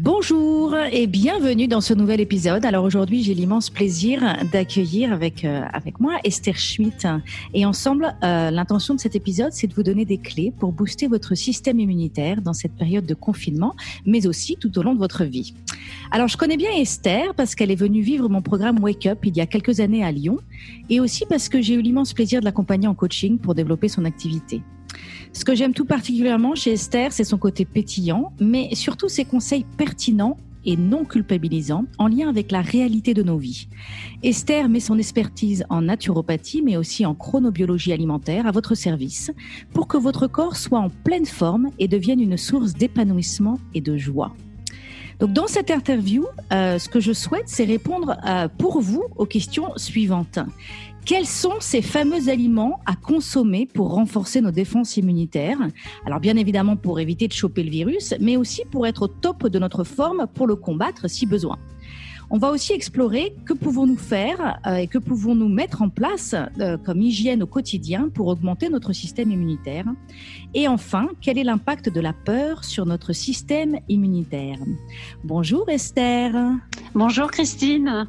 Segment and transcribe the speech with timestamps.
[0.00, 2.64] Bonjour et bienvenue dans ce nouvel épisode.
[2.64, 7.04] Alors aujourd'hui, j'ai l'immense plaisir d'accueillir avec euh, avec moi Esther Schmidt
[7.52, 11.08] et ensemble, euh, l'intention de cet épisode, c'est de vous donner des clés pour booster
[11.08, 13.74] votre système immunitaire dans cette période de confinement,
[14.06, 15.52] mais aussi tout au long de votre vie.
[16.12, 19.36] Alors, je connais bien Esther parce qu'elle est venue vivre mon programme Wake Up il
[19.36, 20.38] y a quelques années à Lyon
[20.90, 24.04] et aussi parce que j'ai eu l'immense plaisir de l'accompagner en coaching pour développer son
[24.04, 24.62] activité.
[25.32, 29.64] Ce que j'aime tout particulièrement chez Esther, c'est son côté pétillant, mais surtout ses conseils
[29.76, 33.68] pertinents et non culpabilisants en lien avec la réalité de nos vies.
[34.22, 39.30] Esther met son expertise en naturopathie, mais aussi en chronobiologie alimentaire à votre service
[39.72, 43.96] pour que votre corps soit en pleine forme et devienne une source d'épanouissement et de
[43.96, 44.34] joie.
[45.20, 49.26] Donc dans cette interview, euh, ce que je souhaite, c'est répondre euh, pour vous aux
[49.26, 50.38] questions suivantes.
[51.08, 55.56] Quels sont ces fameux aliments à consommer pour renforcer nos défenses immunitaires?
[56.04, 59.46] Alors bien évidemment pour éviter de choper le virus, mais aussi pour être au top
[59.46, 61.56] de notre forme pour le combattre si besoin.
[62.30, 66.76] On va aussi explorer que pouvons-nous faire euh, et que pouvons-nous mettre en place euh,
[66.76, 69.86] comme hygiène au quotidien pour augmenter notre système immunitaire.
[70.52, 74.58] Et enfin, quel est l'impact de la peur sur notre système immunitaire?
[75.24, 76.34] Bonjour Esther.
[76.94, 78.06] Bonjour Christine.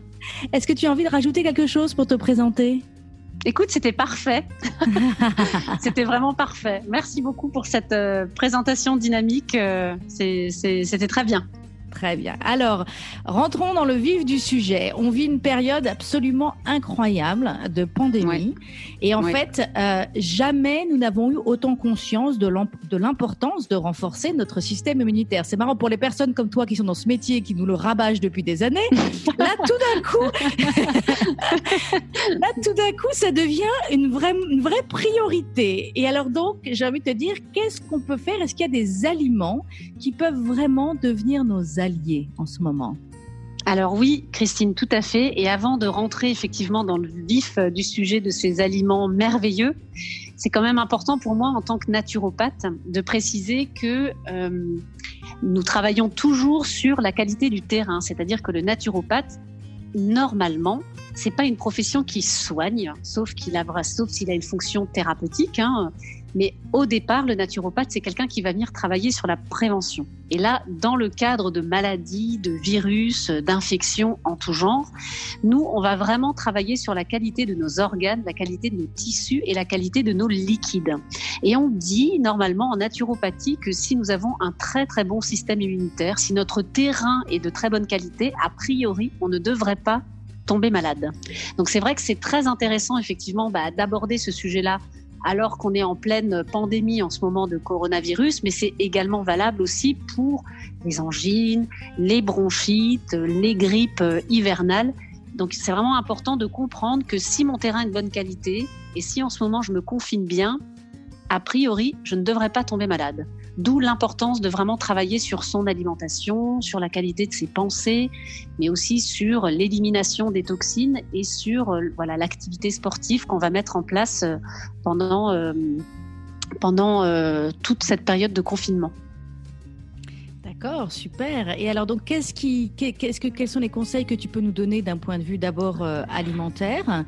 [0.52, 2.83] Est-ce que tu as envie de rajouter quelque chose pour te présenter?
[3.45, 4.45] Écoute, c'était parfait.
[5.80, 6.81] c'était vraiment parfait.
[6.89, 9.58] Merci beaucoup pour cette euh, présentation dynamique.
[10.09, 11.48] c'était très bien.
[11.92, 12.36] Très bien.
[12.44, 12.86] Alors,
[13.26, 14.92] rentrons dans le vif du sujet.
[14.95, 18.55] On vit une période absolument incroyable de pandémie.
[19.02, 22.48] Et en fait, euh, jamais nous n'avons eu autant conscience de
[22.98, 25.45] l'importance de renforcer notre système immunitaire.
[25.45, 27.73] C'est marrant pour les personnes comme toi qui sont dans ce métier, qui nous le
[27.73, 28.80] rabâchent depuis des années.
[29.38, 30.26] Là, tout d'un coup,
[32.30, 33.61] là, tout d'un coup, ça devient
[33.92, 35.92] une vraie, une vraie priorité.
[35.95, 38.42] Et alors donc, j'ai envie de te dire, qu'est-ce qu'on peut faire?
[38.42, 39.66] Est-ce qu'il y a des aliments
[40.00, 42.95] qui peuvent vraiment devenir nos alliés en ce moment
[43.66, 45.40] alors oui, Christine, tout à fait.
[45.40, 49.76] Et avant de rentrer effectivement dans le vif euh, du sujet de ces aliments merveilleux,
[50.38, 54.78] c'est quand même important pour moi en tant que naturopathe de préciser que euh,
[55.44, 59.39] nous travaillons toujours sur la qualité du terrain, c'est-à-dire que le naturopathe,
[59.94, 60.82] normalement,
[61.14, 65.60] c'est pas une profession qui soigne, sauf qu'il a, sauf s'il a une fonction thérapeutique.
[65.60, 65.92] Hein.
[66.36, 70.06] Mais au départ, le naturopathe, c'est quelqu'un qui va venir travailler sur la prévention.
[70.32, 74.86] Et là, dans le cadre de maladies, de virus, d'infections en tout genre,
[75.44, 78.86] nous, on va vraiment travailler sur la qualité de nos organes, la qualité de nos
[78.86, 80.95] tissus et la qualité de nos liquides.
[81.42, 85.62] Et on dit normalement en naturopathie que si nous avons un très très bon système
[85.62, 90.04] immunitaire, si notre terrain est de très bonne qualité, a priori, on ne devrait pas
[90.45, 91.12] tomber malade.
[91.58, 94.80] Donc c'est vrai que c'est très intéressant effectivement bah, d'aborder ce sujet-là
[95.24, 99.62] alors qu'on est en pleine pandémie en ce moment de coronavirus, mais c'est également valable
[99.62, 100.44] aussi pour
[100.86, 104.94] les angines, les bronchites, les grippes hivernales.
[105.36, 109.02] Donc c'est vraiment important de comprendre que si mon terrain est de bonne qualité et
[109.02, 110.60] si en ce moment je me confine bien,
[111.30, 113.26] a priori, je ne devrais pas tomber malade.
[113.59, 118.09] D'où l'importance de vraiment travailler sur son alimentation, sur la qualité de ses pensées,
[118.58, 123.75] mais aussi sur l'élimination des toxines et sur euh, voilà l'activité sportive qu'on va mettre
[123.75, 124.37] en place euh,
[124.81, 125.52] pendant euh,
[126.61, 127.03] pendant
[127.61, 128.92] toute cette période de confinement.
[130.44, 131.59] D'accord, super.
[131.59, 134.51] Et alors donc, qu'est-ce qui, qu'est-ce que, quels sont les conseils que tu peux nous
[134.51, 137.06] donner d'un point de vue d'abord alimentaire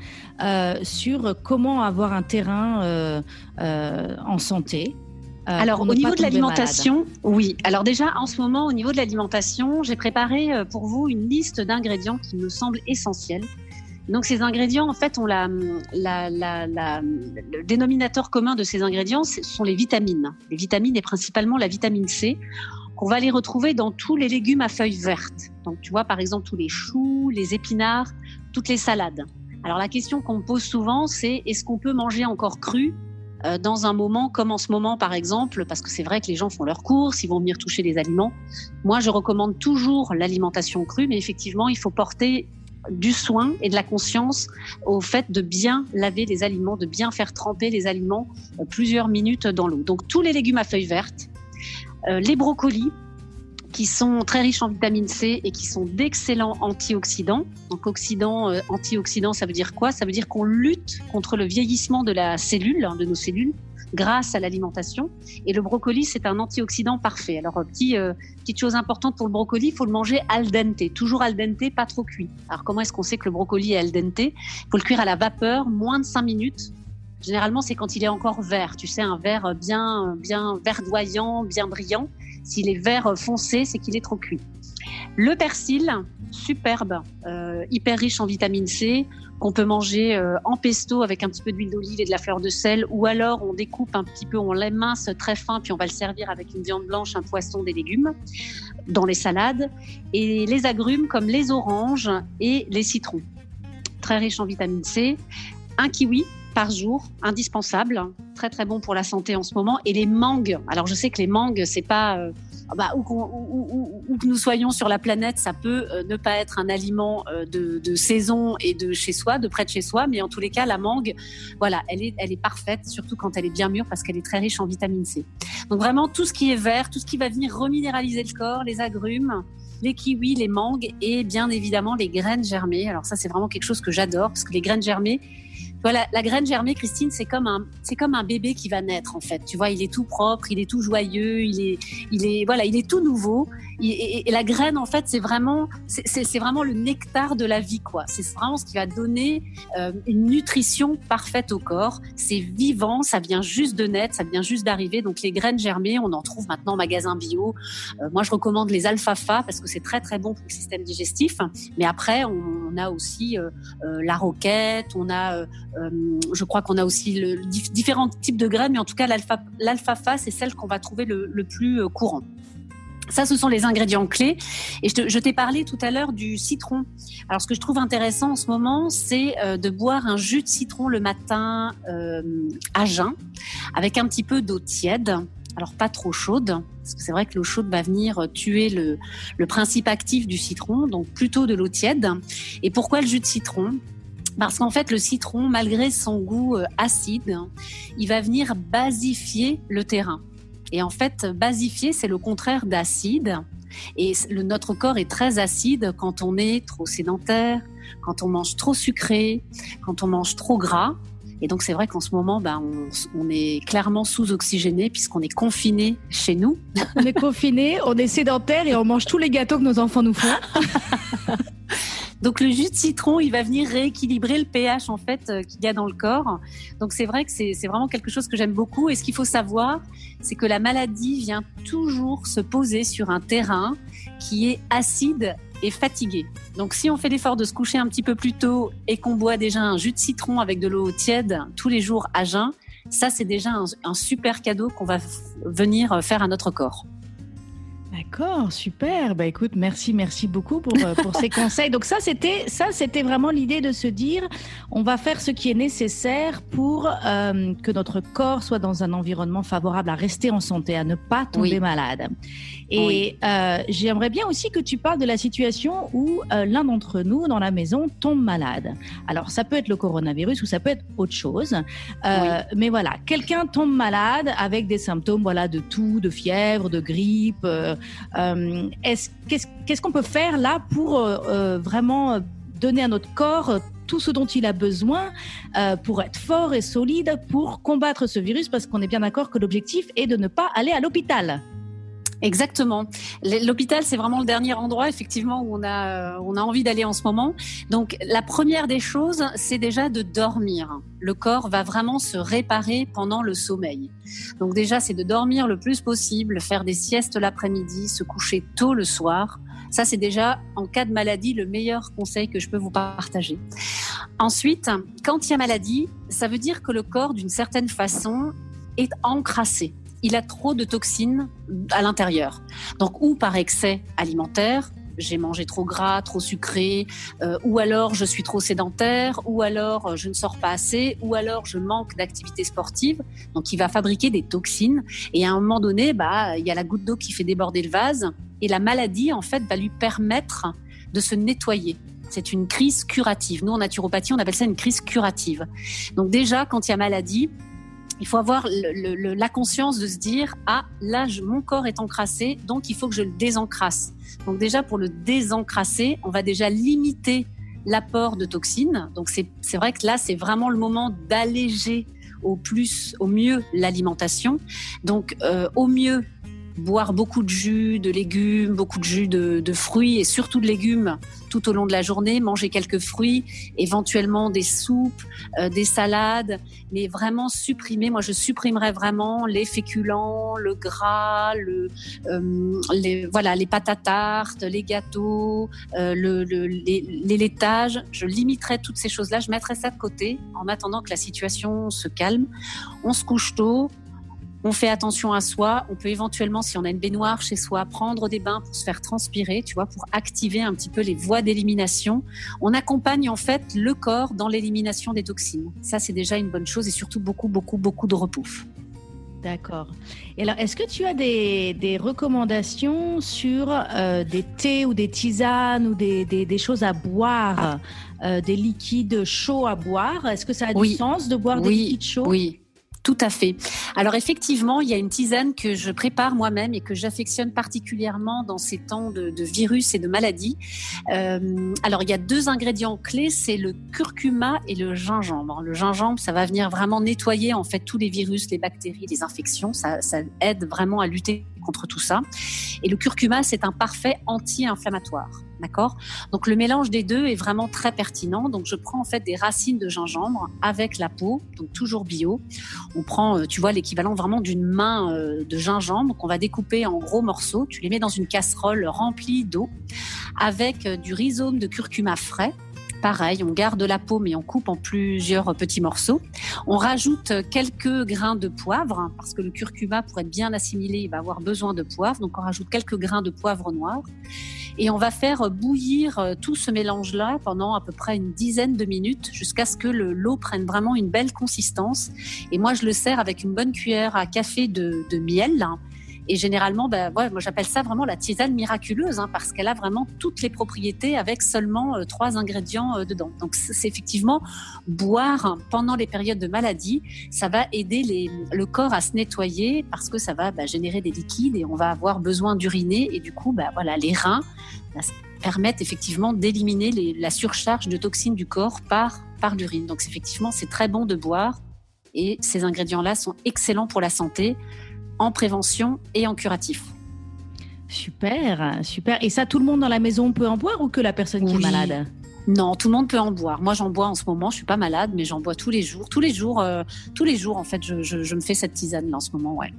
[0.84, 3.24] sur comment avoir un terrain
[3.58, 4.96] en santé?
[5.52, 7.58] Euh, Alors au niveau de l'alimentation, oui.
[7.64, 11.28] Alors déjà en ce moment au niveau de l'alimentation, j'ai préparé euh, pour vous une
[11.30, 13.44] liste d'ingrédients qui me semblent essentiels.
[14.10, 15.48] Donc ces ingrédients, en fait, ont la,
[15.94, 20.34] la, la, le dénominateur commun de ces ingrédients, ce sont les vitamines.
[20.50, 22.38] Les vitamines et principalement la vitamine C.
[23.04, 25.50] On va les retrouver dans tous les légumes à feuilles vertes.
[25.66, 28.12] Donc tu vois par exemple tous les choux, les épinards,
[28.54, 29.26] toutes les salades.
[29.64, 32.94] Alors la question qu'on me pose souvent, c'est est-ce qu'on peut manger encore cru
[33.46, 36.28] euh, dans un moment comme en ce moment, par exemple, parce que c'est vrai que
[36.28, 38.32] les gens font leurs courses, ils vont venir toucher les aliments.
[38.84, 42.48] Moi, je recommande toujours l'alimentation crue, mais effectivement, il faut porter
[42.90, 44.48] du soin et de la conscience
[44.86, 48.28] au fait de bien laver les aliments, de bien faire tremper les aliments
[48.60, 49.84] euh, plusieurs minutes dans l'eau.
[49.84, 51.30] Donc tous les légumes à feuilles vertes,
[52.08, 52.92] euh, les brocolis,
[53.72, 57.46] qui sont très riches en vitamine C et qui sont d'excellents antioxydants.
[57.70, 59.92] Donc oxydants, euh, antioxydants, ça veut dire quoi?
[59.92, 63.54] Ça veut dire qu'on lutte contre le vieillissement de la cellule, hein, de nos cellules,
[63.94, 65.10] grâce à l'alimentation.
[65.46, 67.38] Et le brocoli, c'est un antioxydant parfait.
[67.38, 70.94] Alors, petit, euh, petite chose importante pour le brocoli, il faut le manger al dente,
[70.94, 72.30] toujours al dente, pas trop cuit.
[72.50, 74.20] Alors, comment est-ce qu'on sait que le brocoli est al dente?
[74.20, 74.34] Il
[74.70, 76.74] faut le cuire à la vapeur, moins de 5 minutes.
[77.22, 78.76] Généralement, c'est quand il est encore vert.
[78.76, 82.08] Tu sais, un vert bien, bien verdoyant, bien brillant.
[82.44, 84.40] S'il est vert foncé, c'est qu'il est trop cuit.
[85.16, 85.92] Le persil,
[86.32, 89.06] superbe, euh, hyper riche en vitamine C,
[89.40, 92.18] qu'on peut manger euh, en pesto avec un petit peu d'huile d'olive et de la
[92.18, 95.72] fleur de sel, ou alors on découpe un petit peu, on l'émince très fin, puis
[95.74, 98.14] on va le servir avec une viande blanche, un poisson, des légumes
[98.88, 99.70] dans les salades,
[100.14, 103.22] et les agrumes comme les oranges et les citrons,
[104.00, 105.18] très riches en vitamine C.
[105.78, 108.04] Un kiwi, par jour, indispensable,
[108.42, 109.78] très très bon pour la santé en ce moment.
[109.86, 110.58] Et les mangues.
[110.68, 112.32] Alors je sais que les mangues, c'est pas euh,
[112.76, 116.68] bah, où, que nous soyons sur la planète, ça peut euh, ne pas être un
[116.68, 120.28] aliment euh, de, saison et de chez soi, de près de chez soi, mais en
[120.28, 121.14] tous les cas, la mangue,
[121.60, 124.26] voilà, elle est, elle est parfaite, surtout quand elle est bien mûre parce qu'elle est
[124.26, 125.24] très riche en vitamine C.
[125.70, 128.64] Donc vraiment, tout ce qui est vert, tout ce qui va venir reminéraliser le corps,
[128.64, 129.44] les agrumes,
[129.84, 132.90] les kiwis, les mangues et bien évidemment les graines germées.
[132.90, 135.20] Alors ça, c'est vraiment quelque chose que j'adore parce que les graines germées,
[135.84, 139.16] voilà, la graine germée, Christine, c'est comme un, c'est comme un bébé qui va naître
[139.16, 139.44] en fait.
[139.46, 141.80] Tu vois, il est tout propre, il est tout joyeux, il est,
[142.12, 143.48] il est, voilà, il est tout nouveau.
[143.82, 148.06] Et, la graine, en fait, c'est vraiment, c'est vraiment le nectar de la vie, quoi.
[148.08, 149.44] C'est vraiment ce qui va donner
[149.78, 152.02] euh, une nutrition parfaite au corps.
[152.16, 155.02] C'est vivant, ça vient juste de naître, ça vient juste d'arriver.
[155.02, 157.56] Donc les graines germées, on en trouve maintenant en magasin bio.
[158.02, 160.84] Euh, moi, je recommande les alfalfa parce que c'est très très bon pour le système
[160.84, 161.38] digestif.
[161.78, 163.50] Mais après, on, a aussi euh,
[163.82, 165.46] la roquette, on a
[166.34, 169.08] je crois qu'on a aussi le, différents types de graines, mais en tout cas,
[169.60, 172.22] l'alfalfa, c'est celle qu'on va trouver le, plus euh, courant.
[173.12, 174.38] Ça, ce sont les ingrédients clés.
[174.82, 176.86] Et je t'ai parlé tout à l'heure du citron.
[177.30, 180.42] Alors, ce que je trouve intéressant en ce moment, c'est euh, de boire un jus
[180.42, 181.72] de citron le matin
[182.74, 183.14] à jeun,
[183.76, 185.16] avec un petit peu d'eau tiède.
[185.58, 188.98] Alors, pas trop chaude, parce que c'est vrai que l'eau chaude va venir tuer le,
[189.38, 192.08] le principe actif du citron, donc plutôt de l'eau tiède.
[192.64, 193.72] Et pourquoi le jus de citron?
[194.40, 197.38] Parce qu'en fait, le citron, malgré son goût euh, acide,
[197.98, 200.22] il va venir basifier le terrain.
[200.72, 203.40] Et en fait, basifier, c'est le contraire d'acide.
[203.98, 207.62] Et le, notre corps est très acide quand on est trop sédentaire,
[208.02, 209.44] quand on mange trop sucré,
[209.82, 210.96] quand on mange trop gras.
[211.42, 215.98] Et donc c'est vrai qu'en ce moment, on, on, est clairement sous-oxygéné puisqu'on est confiné
[216.10, 216.58] chez nous.
[216.96, 220.04] On est confiné, on est sédentaire et on mange tous les gâteaux que nos enfants
[220.04, 220.28] nous font.
[222.22, 225.64] Donc le jus de citron, il va venir rééquilibrer le pH en fait euh, qu'il
[225.64, 226.40] y a dans le corps.
[226.80, 228.90] Donc c'est vrai que c'est vraiment quelque chose que j'aime beaucoup.
[228.90, 229.82] Et ce qu'il faut savoir,
[230.20, 233.76] c'est que la maladie vient toujours se poser sur un terrain
[234.20, 236.26] qui est acide et fatigué.
[236.58, 239.16] Donc si on fait l'effort de se coucher un petit peu plus tôt et qu'on
[239.16, 242.52] boit déjà un jus de citron avec de l'eau tiède tous les jours à jeun,
[242.90, 243.52] ça c'est déjà
[243.84, 244.98] un super cadeau qu'on va
[245.46, 246.86] venir faire à notre corps.
[247.92, 249.16] D'accord, super.
[249.16, 251.70] Bah écoute, merci, merci beaucoup pour, euh, pour ces conseils.
[251.70, 254.28] Donc ça, c'était ça, c'était vraiment l'idée de se dire,
[254.72, 258.94] on va faire ce qui est nécessaire pour euh, que notre corps soit dans un
[258.94, 262.08] environnement favorable à rester en santé, à ne pas tomber malade.
[262.72, 267.02] Et euh, j'aimerais bien aussi que tu parles de la situation où euh, l'un d'entre
[267.02, 268.74] nous dans la maison tombe malade.
[269.08, 271.54] Alors ça peut être le coronavirus ou ça peut être autre chose.
[272.06, 276.80] Euh, mais voilà, quelqu'un tombe malade avec des symptômes voilà de toux, de fièvre, de
[276.80, 277.46] grippe.
[278.14, 281.00] Qu'est-ce qu'on peut faire là pour
[281.60, 282.20] vraiment
[282.60, 285.12] donner à notre corps tout ce dont il a besoin
[285.84, 289.38] pour être fort et solide pour combattre ce virus parce qu'on est bien d'accord que
[289.40, 291.42] l'objectif est de ne pas aller à l'hôpital?
[292.22, 292.86] Exactement.
[293.24, 296.94] L'hôpital, c'est vraiment le dernier endroit, effectivement, où on a, on a envie d'aller en
[296.94, 297.34] ce moment.
[297.70, 300.80] Donc, la première des choses, c'est déjà de dormir.
[301.00, 303.90] Le corps va vraiment se réparer pendant le sommeil.
[304.40, 308.74] Donc, déjà, c'est de dormir le plus possible, faire des siestes l'après-midi, se coucher tôt
[308.74, 309.40] le soir.
[309.72, 313.40] Ça, c'est déjà, en cas de maladie, le meilleur conseil que je peux vous partager.
[314.20, 314.70] Ensuite,
[315.04, 318.34] quand il y a maladie, ça veut dire que le corps, d'une certaine façon,
[318.78, 319.74] est encrassé
[320.04, 321.30] il a trop de toxines
[321.72, 322.42] à l'intérieur.
[322.80, 326.86] Donc, ou par excès alimentaire, j'ai mangé trop gras, trop sucré,
[327.22, 330.98] euh, ou alors je suis trop sédentaire, ou alors euh, je ne sors pas assez,
[331.02, 333.02] ou alors je manque d'activité sportive.
[333.34, 334.84] Donc, il va fabriquer des toxines.
[335.14, 337.62] Et à un moment donné, bah, il y a la goutte d'eau qui fait déborder
[337.62, 340.54] le vase, et la maladie, en fait, va lui permettre
[340.94, 341.78] de se nettoyer.
[342.10, 343.46] C'est une crise curative.
[343.46, 345.48] Nous, en naturopathie, on appelle ça une crise curative.
[345.96, 347.30] Donc déjà, quand il y a maladie,
[348.00, 352.70] il faut avoir la conscience de se dire ah là mon corps est encrassé donc
[352.70, 353.94] il faut que je le désencrasse.
[354.26, 357.26] Donc déjà pour le désencrasser, on va déjà limiter
[357.66, 358.90] l'apport de toxines.
[358.96, 361.86] Donc c'est vrai que là c'est vraiment le moment d'alléger
[362.24, 364.40] au plus, au mieux l'alimentation.
[364.84, 366.04] Donc euh, au mieux
[366.58, 370.98] boire beaucoup de jus, de légumes, beaucoup de jus de, fruits et surtout de légumes
[371.30, 373.24] tout au long de la journée, manger quelques fruits,
[373.58, 375.02] éventuellement des soupes,
[375.40, 376.40] euh, des salades,
[376.74, 377.90] mais vraiment supprimer.
[377.90, 384.44] Moi, je supprimerais vraiment les féculents, le gras, euh, les, voilà, les pâtes à tarte,
[384.44, 387.82] les gâteaux, euh, le, les, les laitages.
[387.92, 389.22] Je limiterais toutes ces choses-là.
[389.22, 392.26] Je mettrais ça de côté en attendant que la situation se calme.
[392.84, 393.70] On se couche tôt,
[394.44, 395.66] on fait attention à soi.
[395.70, 398.64] On peut éventuellement, si on a une baignoire chez soi, prendre des bains pour se
[398.64, 402.04] faire transpirer, tu vois, pour activer un petit peu les voies d'élimination.
[402.42, 405.52] On accompagne en fait le corps dans l'élimination des toxines.
[405.62, 408.24] Ça, c'est déjà une bonne chose et surtout beaucoup, beaucoup, beaucoup de repos.
[409.22, 409.68] D'accord.
[410.18, 415.68] Et alors, est-ce que tu as des, recommandations sur euh, des thés ou des tisanes
[415.68, 417.60] ou des, choses à boire,
[418.04, 420.08] euh, des liquides chauds à boire?
[420.08, 422.08] Est-ce que ça a du sens de boire des liquides chauds?
[422.08, 422.41] Oui,
[422.84, 423.36] tout à fait.
[423.76, 428.24] Alors effectivement, il y a une tisane que je prépare moi-même et que j'affectionne particulièrement
[428.24, 430.38] dans ces temps de, virus et de maladies.
[430.92, 435.42] Euh, alors il y a deux ingrédients clés, c'est le curcuma et le gingembre.
[435.44, 439.04] Le gingembre, ça va venir vraiment nettoyer en fait tous les virus, les bactéries, les
[439.04, 439.54] infections.
[439.54, 442.02] Ça, ça aide vraiment à lutter contre tout ça.
[442.64, 445.10] Et le curcuma, c'est un parfait anti-inflammatoire.
[445.42, 445.76] D'accord?
[446.12, 448.30] Donc le mélange des deux est vraiment très pertinent.
[448.30, 451.22] Donc je prends en fait des racines de gingembre avec la peau,
[451.54, 452.22] toujours bio.
[452.76, 456.66] On prend, euh, tu vois, l'équivalent vraiment d'une main euh, de gingembre qu'on va découper
[456.66, 457.46] en gros morceaux.
[457.50, 459.50] Tu les mets dans une casserole remplie d'eau
[460.20, 462.34] avec euh, du rhizome de curcuma frais
[462.82, 466.02] Pareil, on garde la peau mais on coupe en plusieurs petits morceaux.
[466.48, 470.80] On rajoute quelques grains de poivre hein, parce que le curcuma pour être bien assimilé,
[470.80, 472.00] il va avoir besoin de poivre.
[472.00, 473.82] Donc on rajoute quelques grains de poivre noir
[474.58, 478.66] et on va faire bouillir tout ce mélange-là pendant à peu près une dizaine de
[478.66, 481.92] minutes jusqu'à ce que l'eau prenne vraiment une belle consistance.
[482.32, 485.48] Et moi, je le sers avec une bonne cuillère à café de, de miel.
[486.12, 489.88] Et généralement, ben, moi j'appelle ça vraiment la tisane miraculeuse, hein, parce qu'elle a vraiment
[489.98, 493.12] toutes les propriétés avec seulement euh, trois ingrédients euh, dedans.
[493.22, 494.22] Donc c'est effectivement
[494.68, 499.88] boire pendant les périodes de maladie, ça va aider le corps à se nettoyer parce
[499.88, 503.14] que ça va ben, générer des liquides et on va avoir besoin d'uriner et du
[503.14, 503.50] coup, ben,
[503.82, 504.20] les reins
[505.24, 509.66] permettent effectivement d'éliminer la surcharge de toxines du corps par, par l'urine.
[509.66, 511.40] Donc effectivement, c'est très bon de boire
[511.94, 514.36] et ces ingrédients-là sont excellents pour la santé
[515.02, 516.64] en prévention et en curatif.
[517.68, 518.98] Super, super.
[519.02, 521.26] Et ça, tout le monde dans la maison peut en boire ou que la personne
[521.26, 521.88] qui est malade?
[522.28, 523.42] Non, tout le monde peut en boire.
[523.42, 524.30] Moi, j'en bois en ce moment.
[524.30, 525.90] Je suis pas malade, mais j'en bois tous les jours.
[525.90, 528.98] Tous les jours, euh, tous les jours, en fait, je, me fais cette tisane là
[528.98, 529.36] en ce moment.
[529.36, 529.52] Ouais.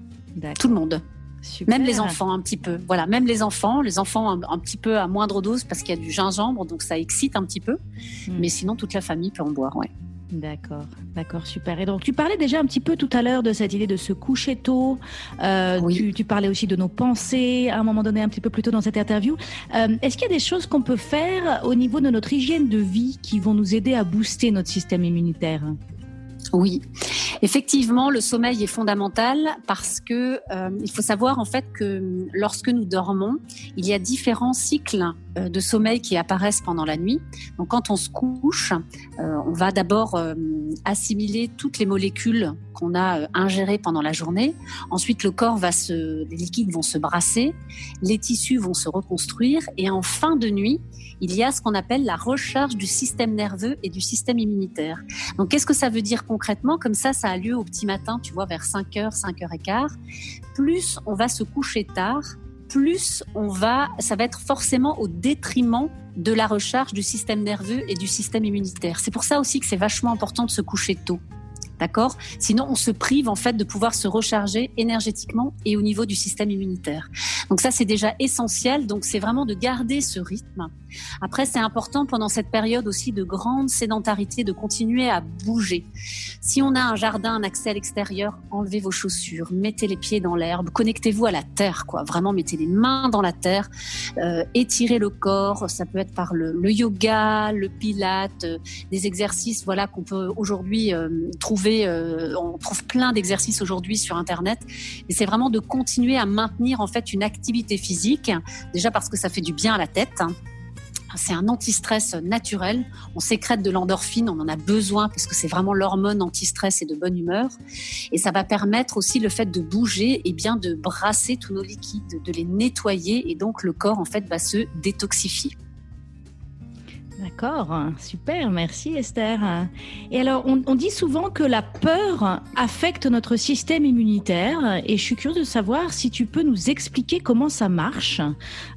[0.58, 1.02] Tout le monde.
[1.66, 2.78] Même les enfants un petit peu.
[2.86, 5.98] Voilà, même les enfants, les enfants un, petit peu à moindre dose parce qu'il y
[5.98, 7.72] a du gingembre, donc ça excite un petit peu.
[8.28, 8.36] Hmm.
[8.38, 9.76] Mais sinon, toute la famille peut en boire.
[9.76, 9.90] Ouais.
[10.32, 11.78] D'accord, d'accord, super.
[11.78, 13.96] Et donc, tu parlais déjà un petit peu tout à l'heure de cette idée de
[13.96, 14.98] se coucher tôt.
[15.42, 18.62] Euh, tu, parlais aussi de nos pensées à un moment donné, un petit peu plus
[18.62, 19.36] tôt dans cette interview.
[19.74, 22.68] Euh, est-ce qu'il y a des choses qu'on peut faire au niveau de notre hygiène
[22.68, 25.62] de vie qui vont nous aider à booster notre système immunitaire?
[26.52, 26.82] Oui,
[27.40, 32.68] effectivement, le sommeil est fondamental parce que euh, il faut savoir en fait que lorsque
[32.68, 33.38] nous dormons,
[33.76, 37.20] il y a différents cycles euh, de sommeil qui apparaissent pendant la nuit.
[37.58, 38.72] Donc quand on se couche,
[39.18, 40.20] euh, on va d'abord
[40.84, 44.54] assimiler toutes les molécules qu'on a ingérées pendant la journée.
[44.90, 47.54] Ensuite, le corps va se, les liquides vont se brasser,
[48.02, 50.80] les tissus vont se reconstruire et en fin de nuit,
[51.22, 54.98] il y a ce qu'on appelle la recharge du système nerveux et du système immunitaire.
[55.38, 58.18] Donc, qu'est-ce que ça veut dire concrètement Comme ça, ça a lieu au petit matin,
[58.22, 59.90] tu vois, vers 5h, 5h15.
[60.54, 62.22] Plus on va se coucher tard,
[62.70, 67.82] plus on va, ça va être forcément au détriment de la recharge du système nerveux
[67.86, 68.98] et du système immunitaire.
[69.00, 71.20] C'est pour ça aussi que c'est vachement important de se coucher tôt.
[71.82, 72.16] D'accord?
[72.38, 76.14] Sinon, on se prive en fait de pouvoir se recharger énergétiquement et au niveau du
[76.14, 77.10] système immunitaire.
[77.50, 78.86] Donc ça, c'est déjà essentiel.
[78.86, 80.68] Donc c'est vraiment de garder ce rythme.
[81.20, 85.84] Après, c'est important pendant cette période aussi de grande sédentarité de continuer à bouger.
[86.40, 90.20] Si on a un jardin, un accès à l'extérieur, enlevez vos chaussures, mettez les pieds
[90.20, 92.04] dans l'herbe, connectez-vous à la terre, quoi.
[92.04, 93.70] Vraiment, mettez les mains dans la terre,
[94.18, 95.68] euh, étirez le corps.
[95.68, 98.58] Ça peut être par le, yoga, le pilate, euh,
[98.90, 101.08] des exercices, voilà, qu'on peut aujourd'hui euh,
[101.40, 104.58] trouver euh, on trouve plein d'exercices aujourd'hui sur Internet.
[105.08, 108.30] Et c'est vraiment de continuer à maintenir en fait une activité physique,
[108.72, 110.22] déjà parce que ça fait du bien à la tête.
[111.16, 112.84] c'est un anti-stress naturel.
[113.14, 116.86] On sécrète de l'endorphine, on en a besoin parce que c'est vraiment l'hormone anti-stress et
[116.86, 117.48] de bonne humeur.
[118.12, 121.62] Et ça va permettre aussi le fait de bouger et bien de brasser tous nos
[121.62, 125.56] liquides, de les nettoyer et donc le corps en fait va se détoxifier.
[127.22, 127.68] D'accord,
[128.00, 129.38] super, merci Esther.
[130.10, 135.14] Et alors, on, dit souvent que la peur affecte notre système immunitaire et je suis
[135.14, 138.20] curieuse de savoir si tu peux nous expliquer comment ça marche,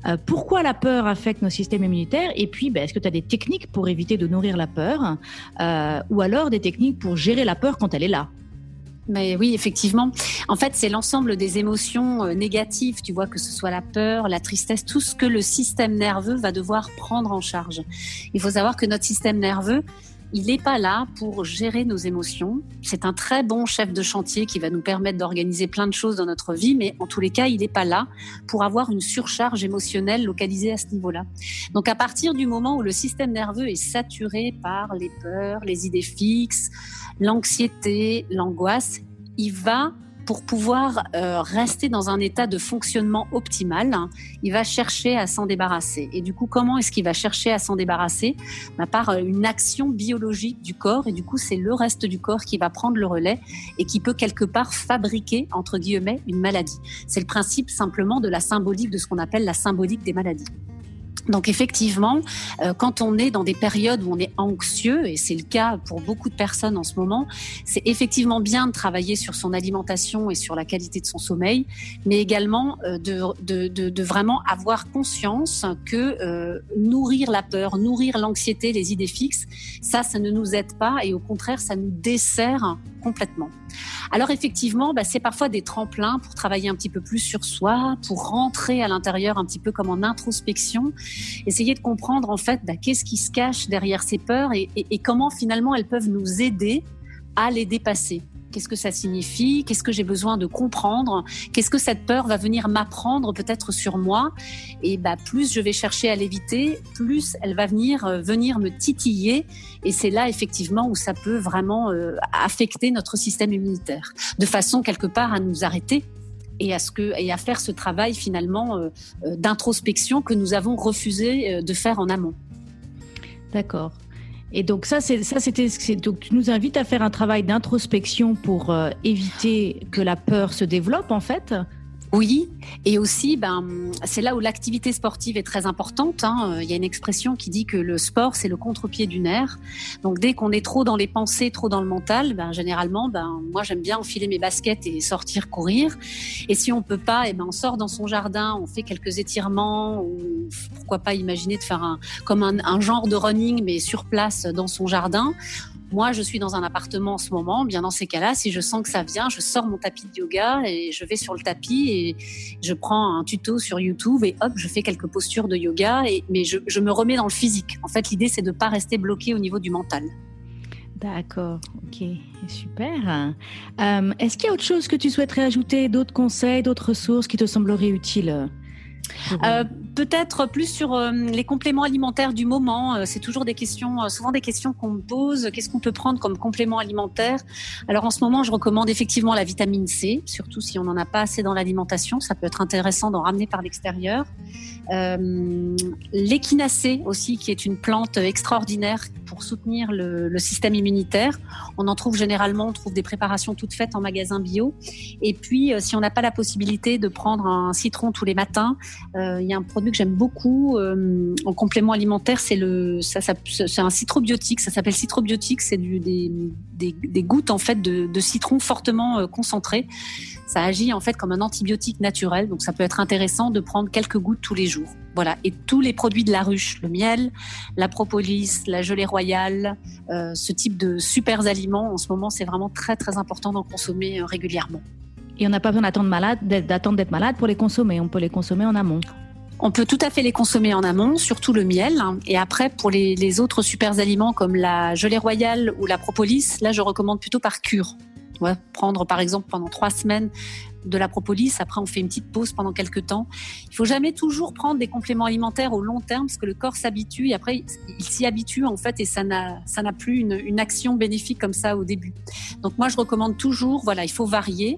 [0.05, 3.11] euh, pourquoi la peur affecte nos systèmes immunitaires et puis ben, est-ce que tu as
[3.11, 5.17] des techniques pour éviter de nourrir la peur
[5.59, 8.29] euh, ou alors des techniques pour gérer la peur quand elle est là?
[9.07, 10.11] Mais oui, effectivement.
[10.47, 14.27] En fait, c'est l'ensemble des émotions euh, négatives, tu vois, que ce soit la peur,
[14.27, 17.81] la tristesse, tout ce que le système nerveux va devoir prendre en charge.
[18.33, 19.83] Il faut savoir que notre système nerveux,
[20.35, 22.61] il n'est pas là pour gérer nos émotions.
[22.81, 26.17] C'est un très bon chef de chantier qui va nous permettre d'organiser plein de choses
[26.17, 28.09] dans notre vie, mais en tous les cas, il n'est pas là
[28.45, 31.23] pour avoir une surcharge émotionnelle localisée à ce niveau-là.
[31.73, 35.85] Donc à partir du moment où le système nerveux est saturé par les peurs, les
[35.85, 36.69] idées fixes,
[37.21, 38.99] l'anxiété, l'angoisse,
[39.37, 39.93] il va
[40.25, 43.95] pour pouvoir euh, rester dans un état de fonctionnement optimal,
[44.43, 46.09] il va chercher à s'en débarrasser.
[46.13, 48.35] Et du coup, comment est-ce qu'il va chercher à s'en débarrasser?
[48.77, 51.07] Bah, Par euh, une action biologique du corps.
[51.07, 53.39] Et du coup, c'est le reste du corps qui va prendre le relais
[53.77, 56.79] et qui peut quelque part fabriquer, entre guillemets, une maladie.
[57.07, 60.45] C'est le principe simplement de la symbolique, de ce qu'on appelle la symbolique des maladies.
[61.27, 62.21] Donc effectivement,
[62.61, 65.79] euh, quand on est dans des périodes où on est anxieux, et c'est le cas
[65.85, 67.27] pour beaucoup de personnes en ce moment,
[67.65, 71.65] c'est effectivement bien de travailler sur son alimentation et sur la qualité de son sommeil,
[72.05, 77.77] mais également euh, de, de, de, de, vraiment avoir conscience que euh, nourrir la peur,
[77.77, 79.45] nourrir l'anxiété, les idées fixes,
[79.81, 83.49] ça, ça ne nous aide pas et au contraire, ça nous dessert complètement.
[84.11, 87.97] Alors effectivement, bah, c'est parfois des tremplins pour travailler un petit peu plus sur soi,
[88.07, 90.93] pour rentrer à l'intérieur un petit peu comme en introspection,
[91.45, 94.69] essayer de comprendre en fait bah, qu'est-ce qui se cache derrière ces peurs et,
[95.03, 96.83] comment finalement elles peuvent nous aider
[97.35, 98.21] à les dépasser.
[98.51, 99.65] Qu'est-ce que ça signifie?
[99.65, 101.25] Qu'est-ce que j'ai besoin de comprendre?
[101.51, 104.31] Qu'est-ce que cette peur va venir m'apprendre peut-être sur moi?
[104.81, 108.69] Et bah plus je vais chercher à l'éviter, plus elle va venir euh, venir me
[108.69, 109.45] titiller.
[109.83, 114.81] Et c'est là effectivement où ça peut vraiment euh, affecter notre système immunitaire, de façon
[114.81, 116.05] quelque part à nous arrêter
[116.59, 118.89] et à ce que et à faire ce travail finalement euh,
[119.37, 122.33] d'introspection que nous avons refusé de faire en amont.
[123.53, 123.91] D'accord.
[124.57, 128.35] Et donc ça, c'est ça, c'était donc tu nous invites à faire un travail d'introspection
[128.35, 131.53] pour euh, éviter que la peur se développe en fait.
[132.15, 132.47] Oui,
[132.85, 136.23] et aussi, ben, c'est là où l'activité sportive est très importante.
[136.23, 136.59] Hein.
[136.61, 139.57] Il y a une expression qui dit que le sport, c'est le contre-pied du nerf.
[140.01, 143.41] Donc, dès qu'on est trop dans les pensées, trop dans le mental, ben, généralement, ben,
[143.51, 145.97] moi, j'aime bien enfiler mes baskets et sortir courir.
[146.47, 149.17] Et si on peut pas, eh ben, on sort dans son jardin, on fait quelques
[149.17, 154.05] étirements, ou pourquoi pas imaginer de faire un, comme un genre de running, mais sur
[154.05, 155.33] place dans son jardin.
[155.91, 157.63] Moi, je suis dans un appartement en ce moment.
[157.63, 160.19] Bien dans ces cas-là, si je sens que ça vient, je sors mon tapis de
[160.19, 162.15] yoga et je vais sur le tapis et
[162.61, 166.03] je prends un tuto sur YouTube et hop, je fais quelques postures de yoga.
[166.07, 167.77] Et, mais je, je me remets dans le physique.
[167.83, 170.03] En fait, l'idée, c'est de ne pas rester bloqué au niveau du mental.
[170.95, 172.07] D'accord, ok,
[172.47, 173.33] super.
[173.81, 177.27] Euh, est-ce qu'il y a autre chose que tu souhaiterais ajouter, d'autres conseils, d'autres ressources
[177.27, 178.49] qui te sembleraient utiles?
[179.43, 179.63] Euh,
[179.95, 182.95] peut-être plus sur euh, les compléments alimentaires du moment.
[182.95, 185.49] Euh, c'est toujours des questions, souvent des questions qu'on me pose.
[185.53, 187.39] Qu'est-ce qu'on peut prendre comme complément alimentaire?
[187.87, 191.05] Alors en ce moment, je recommande effectivement la vitamine C, surtout si on n'en a
[191.05, 192.19] pas assez dans l'alimentation.
[192.19, 194.25] Ça peut être intéressant d'en ramener par l'extérieur.
[194.91, 195.75] Euh,
[196.13, 201.39] l'échinacée aussi, qui est une plante extraordinaire pour soutenir le, système immunitaire.
[201.77, 204.75] On en trouve généralement, on trouve des préparations toutes faites en magasin bio.
[205.21, 208.77] Et puis, si on n'a pas la possibilité de prendre un citron tous les matins,
[209.15, 213.01] euh, il y a un produit que j'aime beaucoup euh, en complément alimentaire, c'est le,
[213.01, 214.59] ça, c'est un citrobiotique.
[214.59, 215.61] Ça s'appelle citrobiotique.
[215.61, 216.31] C'est des,
[216.75, 219.87] des, gouttes en fait de, citron fortement euh, concentrées.
[220.47, 223.89] Ça agit en fait comme un antibiotique naturel, donc ça peut être intéressant de prendre
[223.89, 224.89] quelques gouttes tous les jours.
[225.15, 225.37] Voilà.
[225.43, 227.31] Et tous les produits de la ruche, le miel,
[227.77, 229.77] la propolis, la gelée royale,
[230.09, 233.63] euh, ce type de super aliments, en ce moment, c'est vraiment très très important d'en
[233.63, 234.81] consommer euh, régulièrement.
[235.37, 237.99] Et on n'a pas besoin d'attendre malade, d'attendre d'être malade pour les consommer.
[237.99, 239.01] On peut les consommer en amont.
[239.65, 241.99] On peut tout à fait les consommer en amont, surtout le miel.
[242.27, 246.71] Et après, pour les, autres super aliments comme la gelée royale ou la propolis, là,
[246.71, 247.97] je recommande plutôt par cure.
[248.41, 250.29] Ouais, prendre par exemple pendant trois semaines
[250.85, 253.25] de la propolis, après on fait une petite pause pendant quelques temps.
[253.71, 256.75] Il faut jamais toujours prendre des compléments alimentaires au long terme parce que le corps
[256.75, 257.63] s'habitue et après
[257.97, 261.39] il s'y habitue en fait et ça n'a ça n'a plus une, une action bénéfique
[261.39, 262.13] comme ça au début.
[262.61, 264.77] Donc moi je recommande toujours, voilà, il faut varier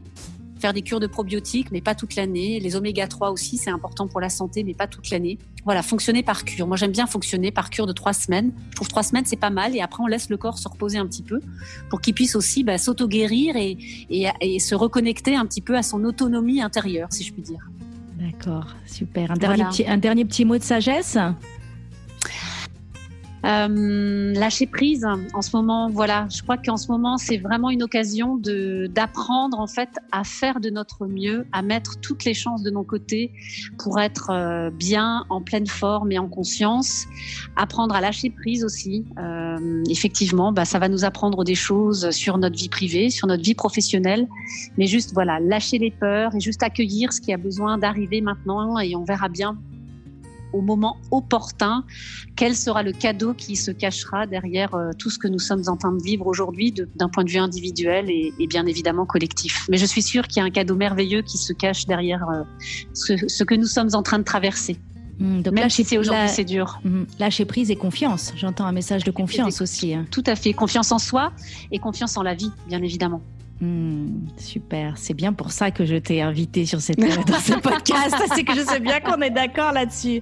[0.59, 2.59] faire des cures de probiotiques, mais pas toute l'année.
[2.59, 5.37] Les oméga 3 aussi, c'est important pour la santé, mais pas toute l'année.
[5.65, 6.67] Voilà, fonctionner par cure.
[6.67, 8.53] Moi, j'aime bien fonctionner par cure de trois semaines.
[8.69, 9.75] Je trouve trois semaines, c'est pas mal.
[9.75, 11.41] Et après, on laisse le corps se reposer un petit peu
[11.89, 13.77] pour qu'il puisse aussi bah, s'auto-guérir et,
[14.09, 17.69] et, se reconnecter un petit peu à son autonomie intérieure, si je puis dire.
[18.17, 19.31] D'accord, super.
[19.31, 21.17] Un dernier, petit, un dernier petit mot de sagesse?
[23.47, 27.81] Euh, lâcher prise en ce moment, voilà, je crois qu'en ce moment c'est vraiment une
[27.81, 32.61] occasion de d'apprendre en fait à faire de notre mieux, à mettre toutes les chances
[32.61, 33.31] de nos côtés
[33.79, 37.05] pour être euh, bien, en pleine forme et en conscience.
[37.55, 39.05] Apprendre à lâcher prise aussi.
[39.17, 43.43] Euh, effectivement, bah, ça va nous apprendre des choses sur notre vie privée, sur notre
[43.43, 44.27] vie professionnelle,
[44.77, 48.79] mais juste voilà, lâcher les peurs et juste accueillir ce qui a besoin d'arriver maintenant
[48.79, 49.57] et on verra bien
[50.53, 51.83] au moment opportun
[52.35, 55.77] quel sera le cadeau qui se cachera derrière euh, tout ce que nous sommes en
[55.77, 59.67] train de vivre aujourd'hui d'un point de vue individuel et, bien évidemment collectif.
[59.69, 62.43] Mais je suis sûre qu'il y a un cadeau merveilleux qui se cache derrière euh,
[62.93, 64.77] ce, que nous sommes en train de traverser.
[65.19, 66.79] Mmh, donc Même si c'est aujourd'hui c'est dur.
[66.83, 68.33] Mmh, lâcher prise et confiance.
[68.35, 69.93] J'entends un message de confiance aussi.
[69.93, 70.05] Hein.
[70.11, 70.53] Tout à fait.
[70.53, 71.31] Confiance en soi
[71.71, 73.21] et confiance en la vie, bien évidemment.
[73.59, 78.15] Hmm, super, c'est bien pour ça que je t'ai invité sur cette, dans ce podcast.
[78.35, 80.21] c'est que je sais bien qu'on est d'accord là-dessus.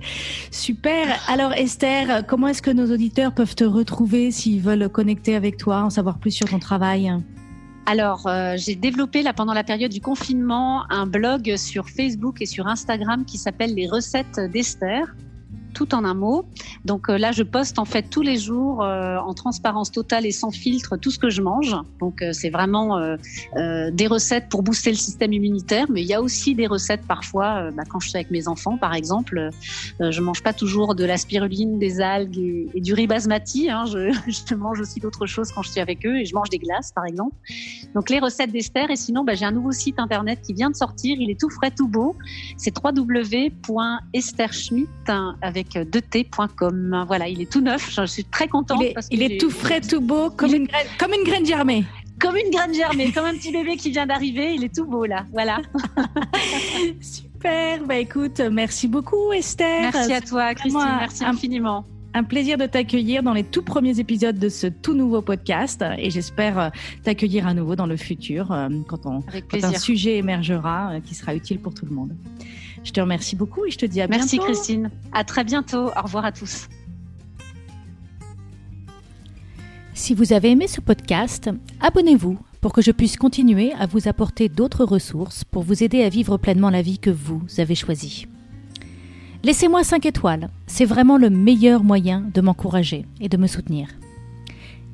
[0.52, 1.08] Super.
[1.28, 5.84] Alors Esther, comment est-ce que nos auditeurs peuvent te retrouver s'ils veulent connecter avec toi,
[5.84, 7.12] en savoir plus sur ton travail?
[7.88, 12.68] Alors, euh, j'ai développé pendant la période du confinement un blog sur Facebook et sur
[12.68, 15.14] Instagram qui s'appelle Les recettes d'Esther
[15.76, 16.46] tout en un mot.
[16.86, 20.32] Donc euh, là, je poste en fait tous les jours euh, en transparence totale et
[20.32, 21.76] sans filtre tout ce que je mange.
[22.00, 22.96] Donc euh, c'est vraiment
[23.56, 27.70] des recettes pour booster le système immunitaire, mais il y a aussi des recettes parfois.
[27.72, 29.50] Bah, quand je suis avec mes enfants, par exemple,
[30.00, 33.70] je mange pas toujours de la spiruline, des algues et, du riz basmati.
[33.70, 33.84] Hein.
[34.28, 36.94] Je, mange aussi d'autres choses quand je suis avec eux et je mange des glaces,
[36.94, 37.36] par exemple.
[37.94, 38.90] Donc les recettes d'Esther.
[38.90, 41.18] Et sinon, bah, j'ai un nouveau site internet qui vient de sortir.
[41.20, 42.16] Il est tout frais, tout beau.
[42.58, 44.88] C'est www.estherschmidt
[45.42, 47.04] avec avec 2t.com.
[47.08, 47.92] Voilà, il est tout neuf.
[47.92, 48.84] Je suis très contente.
[49.12, 51.84] Il est, tout frais, tout beau, comme, une graine, comme une graine germée.
[52.20, 54.56] Comme une graine germée, comme un petit bébé qui vient d'arriver.
[54.56, 55.26] Il est tout beau là.
[55.32, 55.62] Voilà.
[57.02, 57.84] Super.
[57.84, 59.92] Bah écoute, merci beaucoup Esther.
[59.94, 60.98] Merci à toi Christine.
[61.00, 65.22] merci infiniment un plaisir de t'accueillir dans les tout premiers épisodes de ce tout nouveau
[65.22, 66.70] podcast et j'espère euh,
[67.04, 71.14] t'accueillir à nouveau dans le futur euh, quand, on, quand un sujet émergera euh, qui
[71.14, 72.16] sera utile pour tout le monde.
[72.86, 74.24] Je te remercie beaucoup et je te dis à bientôt.
[74.24, 74.92] Merci Christine.
[75.12, 75.88] À très bientôt.
[75.88, 76.70] Au revoir à tous.
[79.94, 81.50] Si vous avez aimé ce podcast,
[81.82, 86.10] abonnez-vous pour que je puisse continuer à vous apporter d'autres ressources pour vous aider à
[86.10, 88.28] vivre pleinement la vie que vous avez choisie.
[89.44, 93.88] Laissez-moi 5 étoiles, c'est vraiment le meilleur moyen de m'encourager et de me soutenir.